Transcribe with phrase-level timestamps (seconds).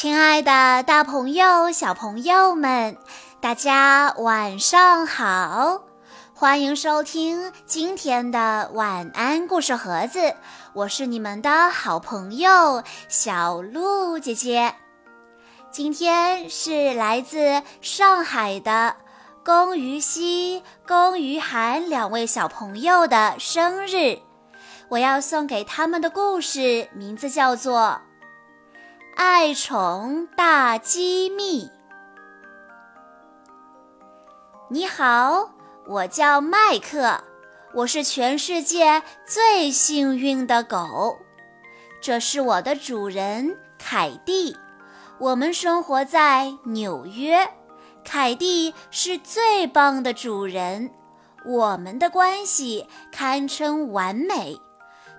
[0.00, 2.96] 亲爱的，大朋友、小朋友们，
[3.38, 5.82] 大家晚上好！
[6.32, 10.36] 欢迎收听今天的晚安故事盒子，
[10.72, 14.74] 我是你们的好朋友小鹿姐姐。
[15.70, 18.96] 今天是来自上海的
[19.44, 24.18] 龚于熙、龚于涵两位小朋友的生日，
[24.88, 28.00] 我要送给他们的故事名字叫做。
[29.16, 31.68] 爱宠大机密。
[34.68, 35.50] 你好，
[35.86, 37.22] 我叫麦克，
[37.74, 41.18] 我是全世界最幸运的狗。
[42.00, 44.56] 这是我的主人凯蒂，
[45.18, 47.48] 我们生活在纽约。
[48.04, 50.90] 凯蒂是最棒的主人，
[51.44, 54.58] 我们的关系堪称完美。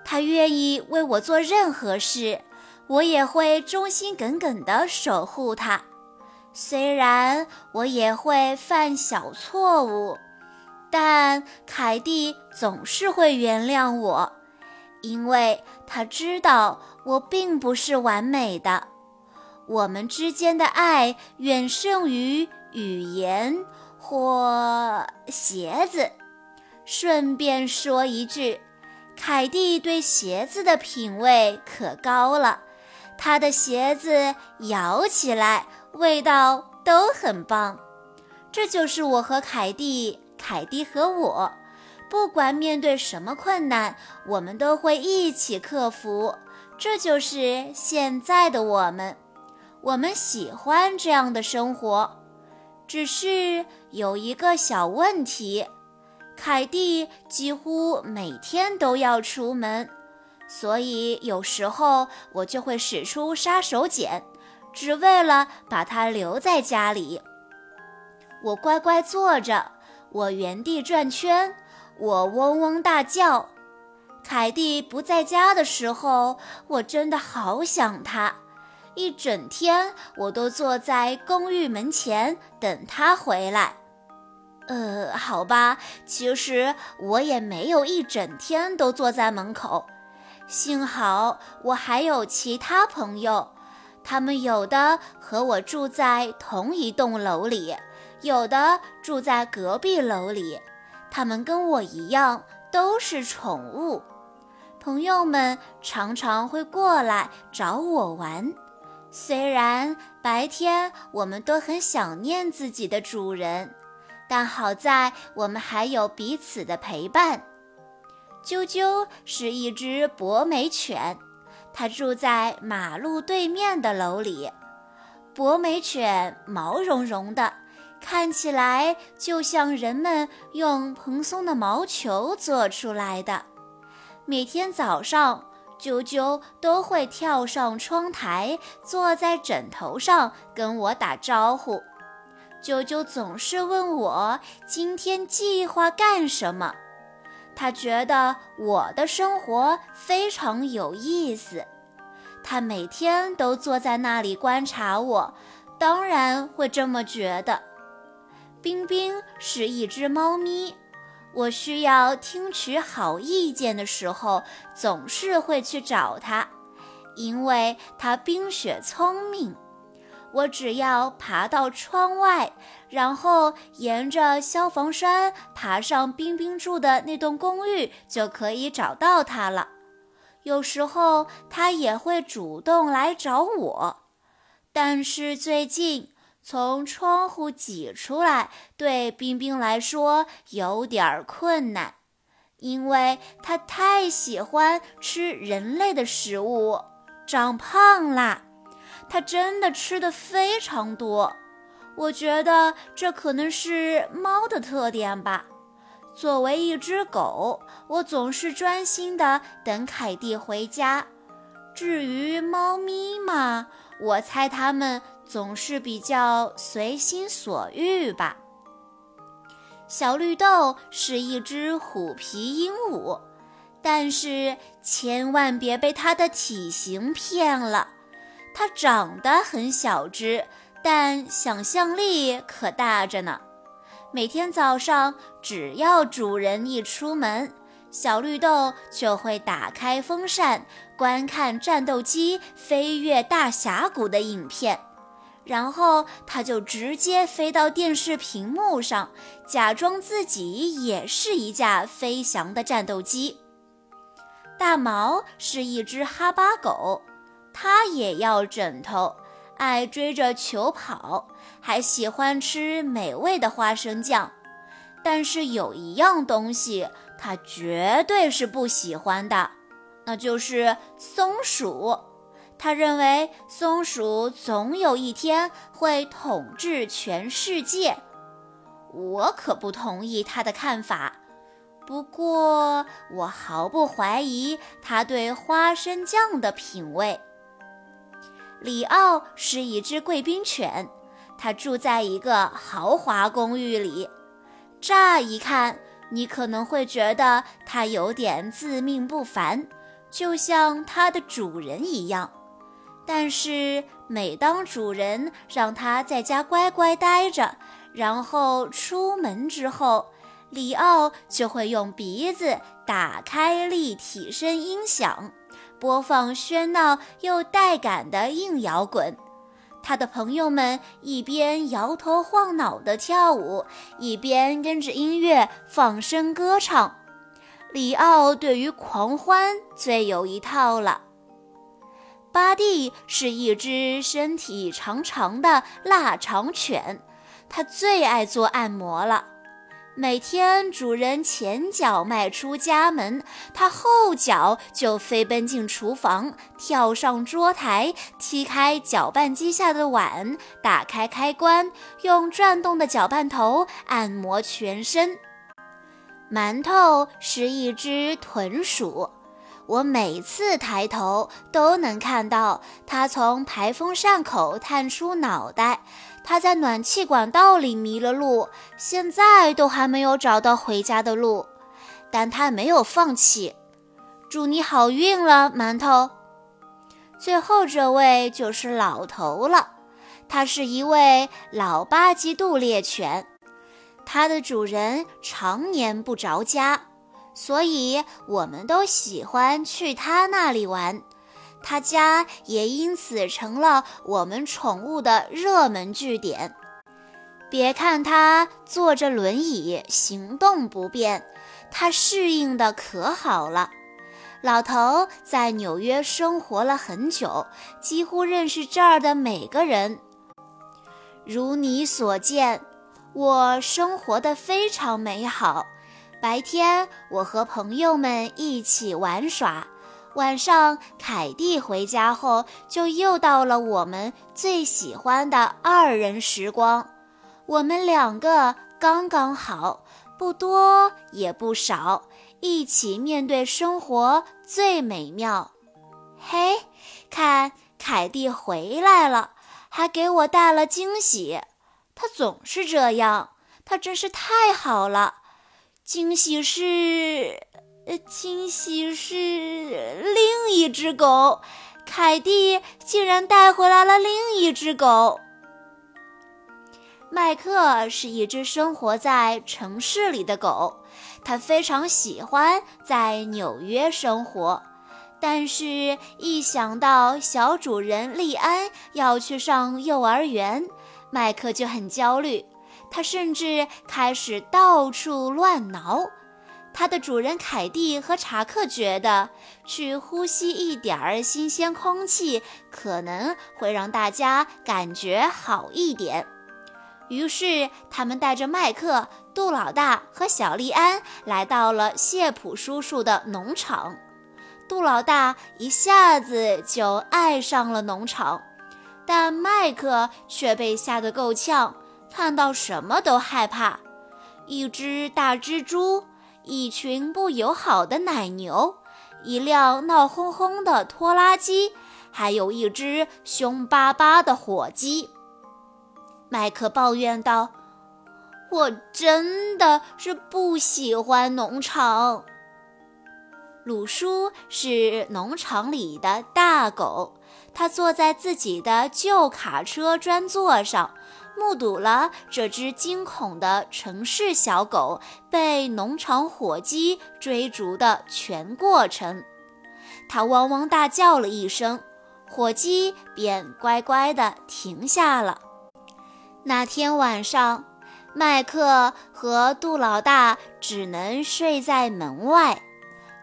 [0.04, 2.40] 他愿意为我做任何事。
[2.88, 5.82] 我也会忠心耿耿地守护它，
[6.52, 10.18] 虽然我也会犯小错误，
[10.90, 14.32] 但凯蒂总是会原谅我，
[15.00, 18.88] 因为他知道我并不是完美的。
[19.66, 23.64] 我们之间的爱远胜于语言
[23.98, 26.10] 或鞋子。
[26.84, 28.60] 顺便说一句，
[29.16, 32.60] 凯蒂对鞋子的品味可高了。
[33.16, 34.34] 他的鞋子
[34.68, 37.78] 咬起来味道都很棒，
[38.50, 41.52] 这就是我和凯蒂，凯蒂和我，
[42.10, 43.96] 不管面对什么困难，
[44.26, 46.34] 我们都会一起克服。
[46.76, 49.16] 这就是现在的我们，
[49.82, 52.18] 我们喜欢这样的生活。
[52.88, 55.66] 只是有一个小问题，
[56.36, 59.88] 凯蒂几乎每天都要出门。
[60.54, 64.22] 所以有时候我就会使出杀手锏，
[64.70, 67.22] 只为了把它留在家里。
[68.44, 69.72] 我乖乖坐着，
[70.10, 71.56] 我原地转圈，
[71.98, 73.48] 我嗡嗡大叫。
[74.22, 78.34] 凯蒂不在家的时候，我真的好想他。
[78.94, 83.76] 一整天我都坐在公寓门前等他回来。
[84.68, 89.86] 呃，好吧，其实我也没有一整天都坐在门口。
[90.52, 93.52] 幸好我还有其他朋友，
[94.04, 97.74] 他们有的和我住在同一栋楼里，
[98.20, 100.60] 有的住在隔壁楼里。
[101.10, 104.02] 他们跟我一样都是宠物。
[104.78, 108.52] 朋友们常常会过来找我玩。
[109.10, 113.74] 虽然白天我们都很想念自己的主人，
[114.28, 117.42] 但好在我们还有彼此的陪伴。
[118.44, 121.16] 啾啾是一只博美犬，
[121.72, 124.50] 它住在马路对面的楼里。
[125.34, 127.52] 博美犬毛茸茸的，
[128.00, 133.42] 看起来就像人们用蓬松的毛球做出来的。
[134.26, 135.46] 每天早上，
[135.80, 141.80] 啾啾都会跳上窗台，坐在枕头上跟我打招呼。
[142.62, 146.74] 啾啾总是问我今天计划干什么。
[147.54, 151.64] 他觉得我的生活非常有意思，
[152.42, 155.34] 他每天都坐在那里观察我，
[155.78, 157.62] 当然会这么觉得。
[158.60, 160.74] 冰冰是一只猫咪，
[161.34, 164.42] 我需要听取好意见的时候，
[164.74, 166.48] 总是会去找它，
[167.16, 169.54] 因为它冰雪聪明。
[170.32, 172.52] 我只要爬到窗外，
[172.88, 179.68] 然后沿着消防栓爬上冰冰住的那栋公寓，就可以找到他了。
[180.44, 183.96] 有时候他也会主动来找我，
[184.72, 186.10] 但是最近
[186.42, 191.94] 从窗户挤出来对冰冰来说有点困难，
[192.58, 196.80] 因为他太喜欢吃人类的食物，
[197.26, 198.42] 长胖啦。
[199.12, 201.36] 它真的吃的非常多，
[201.96, 205.44] 我觉得这可能是猫的特点吧。
[206.14, 211.06] 作为一只狗，我总是专心的等凯蒂回家。
[211.74, 213.66] 至于猫咪嘛，
[214.00, 218.38] 我猜它们总是比较随心所欲吧。
[219.86, 223.20] 小绿豆是一只虎皮鹦鹉，
[223.82, 227.88] 但是千万别被它的体型骗了。
[228.54, 230.44] 它长得很小只，
[230.82, 233.40] 但想象力可大着呢。
[234.12, 237.52] 每天早上，只要主人一出门，
[237.90, 240.66] 小绿豆就会打开风扇，
[240.96, 244.78] 观看战斗机飞越大峡谷的影片，
[245.44, 249.10] 然后他就直接飞到电视屏幕上，
[249.46, 253.38] 假装自己也是一架飞翔的战斗机。
[254.58, 257.02] 大毛是一只哈巴狗，
[257.52, 259.16] 他也要枕头，
[259.56, 261.28] 爱追着球跑，
[261.60, 264.32] 还喜欢吃美味的花生酱。
[265.04, 266.88] 但是有一样东西，
[267.18, 269.50] 他绝对是不喜欢的，
[270.06, 271.98] 那就是松鼠。
[272.58, 277.96] 他认为松鼠总有一天会统治全世界。
[278.92, 281.14] 我可不同意他的看法。
[281.84, 287.20] 不过，我毫不怀疑他对花生酱的品味。
[288.62, 290.88] 里奥是一只贵宾犬，
[291.36, 294.08] 它住在一个豪华公寓里。
[294.80, 295.78] 乍一看，
[296.10, 299.66] 你可能会觉得它有点自命不凡，
[300.10, 302.30] 就像它的主人一样。
[303.04, 307.56] 但是，每当主人让它在家乖乖待着，
[307.92, 310.06] 然后出门之后，
[310.50, 315.32] 里奥就会用鼻子打开立体声音响，
[315.82, 319.16] 播放喧闹又带感的硬摇滚。
[319.82, 323.64] 他的朋友们一边摇头晃脑地跳舞，
[323.98, 326.98] 一边跟着音乐放声歌唱。
[327.72, 331.00] 里奥对于狂欢最有一套了。
[332.30, 337.02] 巴蒂是一只身体长长的腊肠犬，
[337.48, 339.31] 它最爱做按摩了。
[339.94, 355.18] 每天，主人前脚迈出家门，它后脚就飞奔进厨房，跳上桌台，踢开搅拌机下的碗，打开开关，用转动的搅拌头按摩全身。
[356.32, 359.10] 馒头是一只豚鼠，
[359.66, 365.82] 我每次抬头都能看到它从排风扇口探出脑袋。
[366.24, 371.46] 他在暖气管道里迷了路，现在都还没有找到回家的路，
[372.10, 373.54] 但他没有放弃。
[374.30, 376.10] 祝你好运了，馒头。
[377.18, 379.72] 最后这位就是老头了，
[380.28, 383.26] 他是一位老巴基杜猎犬，
[384.04, 386.80] 它的主人常年不着家，
[387.34, 391.02] 所以我们都喜欢去他那里玩。
[391.62, 396.54] 他家也因此成了我们宠物的热门据点。
[397.50, 401.24] 别看他坐着轮椅行动不便，
[401.70, 403.70] 他适应的可好了。
[404.40, 407.46] 老头在纽约生活了很久，
[407.80, 409.98] 几乎认识这儿的每个人。
[411.24, 412.60] 如你所见，
[413.12, 415.66] 我生活的非常美好。
[416.20, 419.66] 白天，我和朋友们一起玩耍。
[420.14, 426.88] 晚上，凯蒂回家后，就又到了我们最喜欢的二人时光。
[427.46, 429.84] 我们两个刚刚好，
[430.18, 432.02] 不多也不少，
[432.40, 435.50] 一起面对生活最美妙。
[436.18, 436.60] 嘿，
[437.10, 439.30] 看，凯蒂回来了，
[439.68, 441.40] 还给我带了惊喜。
[441.94, 443.30] 他总是这样，
[443.64, 445.14] 他真是太好了。
[445.84, 447.46] 惊喜是。
[447.84, 451.40] 呃，惊喜是另一只狗，
[451.84, 455.18] 凯蒂竟然带回来了另一只狗。
[457.10, 460.76] 麦克是一只生活在城市里的狗，
[461.24, 464.62] 它非常喜欢在纽约生活，
[465.20, 470.64] 但是，一想到小主人利安要去上幼儿园，
[471.10, 472.44] 麦克就很焦虑，
[472.90, 476.08] 他甚至开始到处乱挠。
[476.74, 479.30] 它的主人凯蒂和查克觉得，
[479.64, 486.26] 去呼吸一点儿新鲜空气可能会让大家感觉好一点。
[487.08, 493.96] 于是，他们带着麦克、杜老大和小利安来到了谢普叔叔的农场。
[494.66, 498.40] 杜老大一下子就爱上了农场，
[499.04, 501.76] 但麦克却被吓得够呛，
[502.10, 503.80] 看到什么都害怕。
[504.46, 506.06] 一只大蜘蛛。
[506.44, 508.76] 一群不友好的奶牛，
[509.22, 511.72] 一辆闹哄哄的拖拉机，
[512.10, 515.10] 还有一只凶巴巴的火鸡。
[516.28, 517.50] 麦克抱怨道
[518.50, 522.24] ：“我真的是不喜欢农场。”
[523.64, 527.14] 鲁叔是农场里的大狗，
[527.54, 530.94] 他坐在自己的旧卡车专座上，
[531.42, 539.24] 目睹了这只惊恐的城市小狗被农场火鸡追逐的全过程。
[540.08, 541.80] 它汪汪大叫了一声，
[542.30, 545.40] 火鸡便乖乖地停下了。
[546.44, 547.64] 那天晚上，
[548.14, 552.62] 麦克和杜老大只能睡在门外。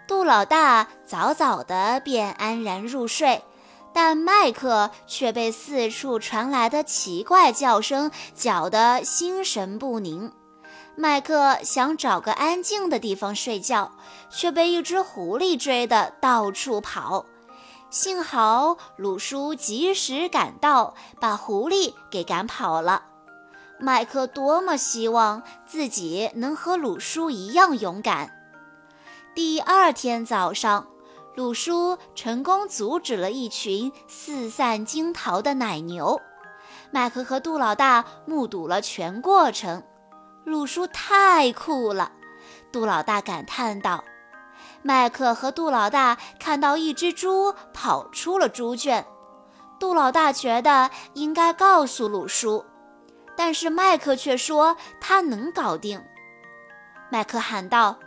[0.08, 3.44] 杜老大早早的便安然入睡。
[3.94, 10.32] 但麦克却被四处传来的奇怪叫声搅得心神不宁。
[10.96, 13.92] 麦克想找个安静的地方睡觉，
[14.30, 17.26] 却被一只狐狸追得到处跑。
[17.90, 23.04] 幸好鲁叔及时赶到，把狐狸给赶跑了。
[23.80, 28.32] 麦克多么希望自己能和鲁叔一样勇敢。
[29.34, 30.88] 第二天早上。
[31.40, 36.20] 鲁叔成功阻止了一群四散惊逃的奶牛，
[36.92, 39.82] 麦克和杜老大目睹了全过程。
[40.44, 42.12] 鲁叔太酷了，
[42.74, 44.04] 杜老大感叹道。
[44.82, 49.06] 麦克和杜老大看到一只猪跑出了猪圈，
[49.80, 52.66] 杜老大觉得应该告诉鲁叔，
[53.38, 56.04] 但是麦克却说他能搞定。
[57.10, 57.98] 麦克喊道。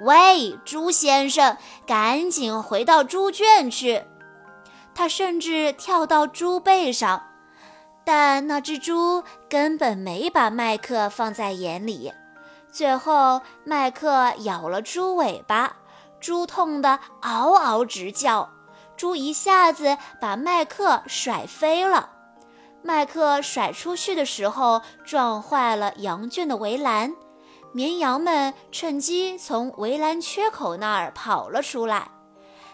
[0.00, 4.04] 喂，猪先生，赶紧回到猪圈去！
[4.94, 7.22] 他甚至跳到猪背上，
[8.04, 12.12] 但那只猪根本没把麦克放在眼里。
[12.70, 15.76] 最后，麦克咬了猪尾巴，
[16.20, 18.50] 猪痛得嗷嗷直叫，
[18.96, 22.10] 猪一下子把麦克甩飞了。
[22.82, 27.14] 麦克甩出去的时候，撞坏了羊圈的围栏。
[27.72, 32.10] 绵羊们趁机从围栏缺口那儿跑了出来，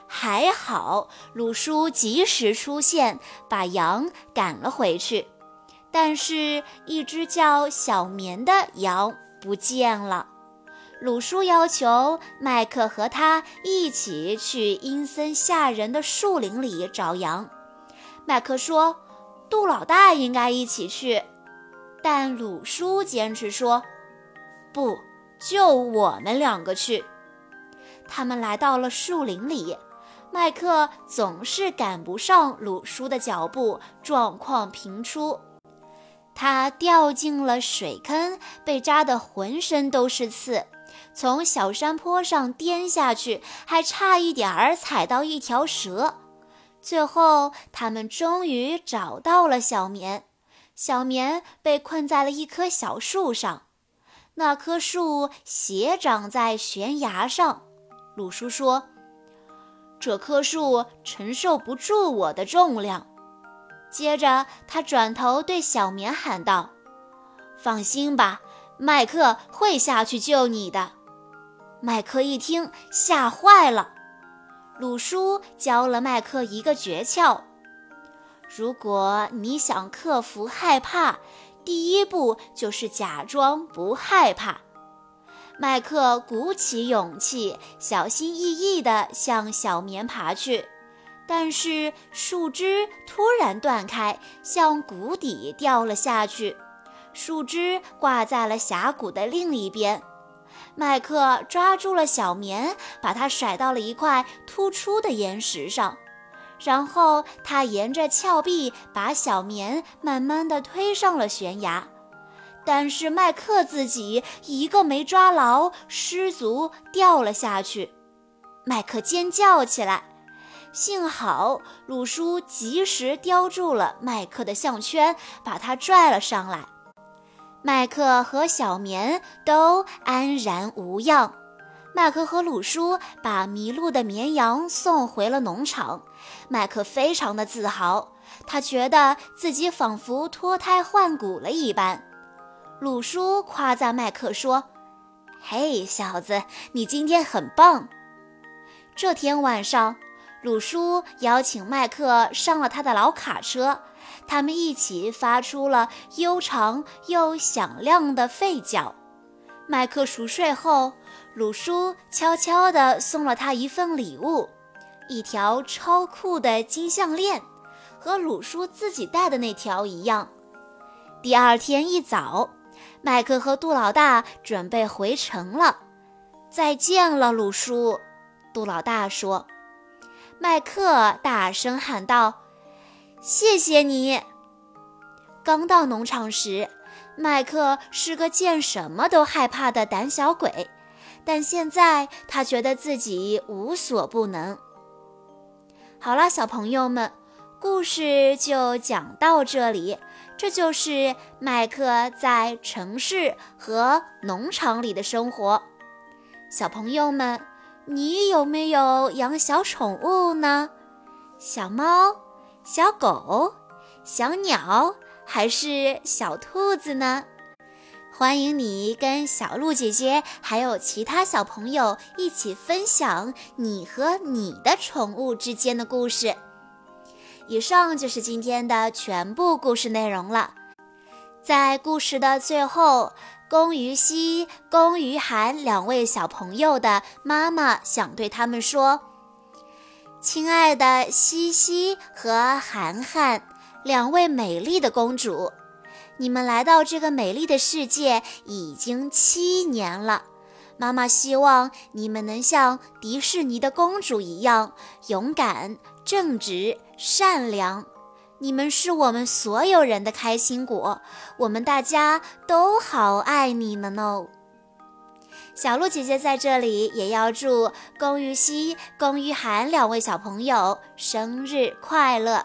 [0.06, 5.26] 还好鲁叔及时出现，把羊赶了回去。
[5.90, 10.28] 但是，一只叫小绵的羊不见了。
[11.00, 17.50] 鲁叔要求麦克和他一起去阴森吓人的树林里找羊。
[18.24, 18.96] 麦克说
[19.50, 21.22] ：“杜老大应该一起去。”
[22.02, 23.82] 但鲁叔坚持说。
[24.74, 24.98] 不，
[25.38, 27.04] 就我们两个去。
[28.08, 29.78] 他们来到了树林里，
[30.32, 35.40] 麦克总是赶不上鲁叔的脚步，状况频出。
[36.34, 40.66] 他掉进了水坑，被扎得浑身都是刺；
[41.14, 46.16] 从小山坡上颠下去，还差一点儿踩到一条蛇。
[46.80, 50.24] 最后，他们终于找到了小棉。
[50.74, 53.62] 小棉被困在了一棵小树上。
[54.36, 57.62] 那棵树斜长在悬崖上，
[58.16, 58.88] 鲁叔说
[60.00, 63.06] ：“这棵树承受不住我的重量。”
[63.90, 66.70] 接着，他转头对小绵喊道
[67.56, 68.40] ：“放心吧，
[68.76, 70.90] 麦克会下去救你的。”
[71.80, 73.92] 麦克一听，吓坏了。
[74.80, 77.42] 鲁叔教了麦克一个诀窍：
[78.56, 81.20] 如果你想克服害怕，
[81.64, 84.60] 第一步就是假装不害怕。
[85.58, 90.64] 麦克鼓起勇气，小心翼翼地向小棉爬去，
[91.28, 96.56] 但是树枝突然断开，向谷底掉了下去。
[97.12, 100.02] 树枝挂在了峡谷的另一边。
[100.74, 105.96] 麦克抓住了小棉，把它甩到了一块突出的岩石上。
[106.64, 111.86] 然后他沿着峭壁把小棉慢慢地推上了悬崖，
[112.64, 117.92] 但是麦克自己一个没抓牢，失足掉了下去。
[118.64, 120.04] 麦克尖叫起来，
[120.72, 126.60] 幸好鲁叔及时叼住了麦克的项圈，把他拽了上来。
[127.62, 131.34] 麦克和小棉都安然无恙。
[131.96, 136.02] 麦克和鲁叔把迷路的绵羊送回了农场。
[136.48, 138.12] 麦克非常的自豪，
[138.48, 142.04] 他觉得自己仿佛脱胎换骨了一般。
[142.80, 144.64] 鲁叔夸赞麦克说
[145.40, 147.88] ：“嘿，小子，你今天很棒。”
[148.96, 149.94] 这天晚上，
[150.42, 153.82] 鲁叔邀请麦克上了他的老卡车，
[154.26, 158.96] 他们一起发出了悠长又响亮的吠叫。
[159.68, 160.92] 麦克熟睡后。
[161.34, 164.48] 鲁叔悄悄地送了他一份礼物，
[165.08, 167.42] 一条超酷的金项链，
[167.98, 170.28] 和鲁叔自己戴的那条一样。
[171.22, 172.50] 第二天一早，
[173.02, 175.78] 麦克和杜老大准备回城了。
[176.48, 177.98] 再见了，鲁叔，
[178.52, 179.46] 杜老大说。
[180.38, 182.42] 麦克大声喊道
[183.20, 184.22] ：“谢谢你！”
[185.42, 186.68] 刚到农场时，
[187.16, 190.70] 麦克是个见什么都害怕的胆小鬼，
[191.24, 194.58] 但现在他觉得自己无所不能。
[195.98, 197.12] 好了，小朋友们，
[197.60, 199.98] 故事就讲到这里。
[200.36, 205.62] 这就是麦克在城市和农场里的生活。
[206.50, 207.40] 小朋友们，
[207.86, 210.70] 你有没有养小宠物呢？
[211.38, 212.16] 小猫、
[212.64, 213.54] 小狗、
[214.02, 217.24] 小鸟，还是小兔子呢？
[218.16, 226.36] 欢迎你跟小鹿姐姐还有其他小朋友一起分享你和你的宠物之间的故事。
[227.48, 230.54] 以上就是今天的全部故事内容了。
[231.42, 233.12] 在故事的最后，
[233.50, 239.00] 龚于熙、龚于涵两位小朋友的妈妈想对他们说
[240.22, 243.42] ：“亲爱的西西和涵涵，
[243.82, 245.52] 两位美丽的公主，
[246.18, 250.24] 你们来到这个美丽的世界已经七年了。
[250.76, 254.72] 妈妈希望你们能像迪士尼的公主一样
[255.06, 257.86] 勇敢。”正直、善良，
[258.38, 261.00] 你们是我们所有人的开心果，
[261.38, 264.26] 我们大家都好爱你们哦。
[265.54, 272.44] 小鹿姐姐在这里也要祝龚玉熙、龚玉涵两位小朋友生日快乐。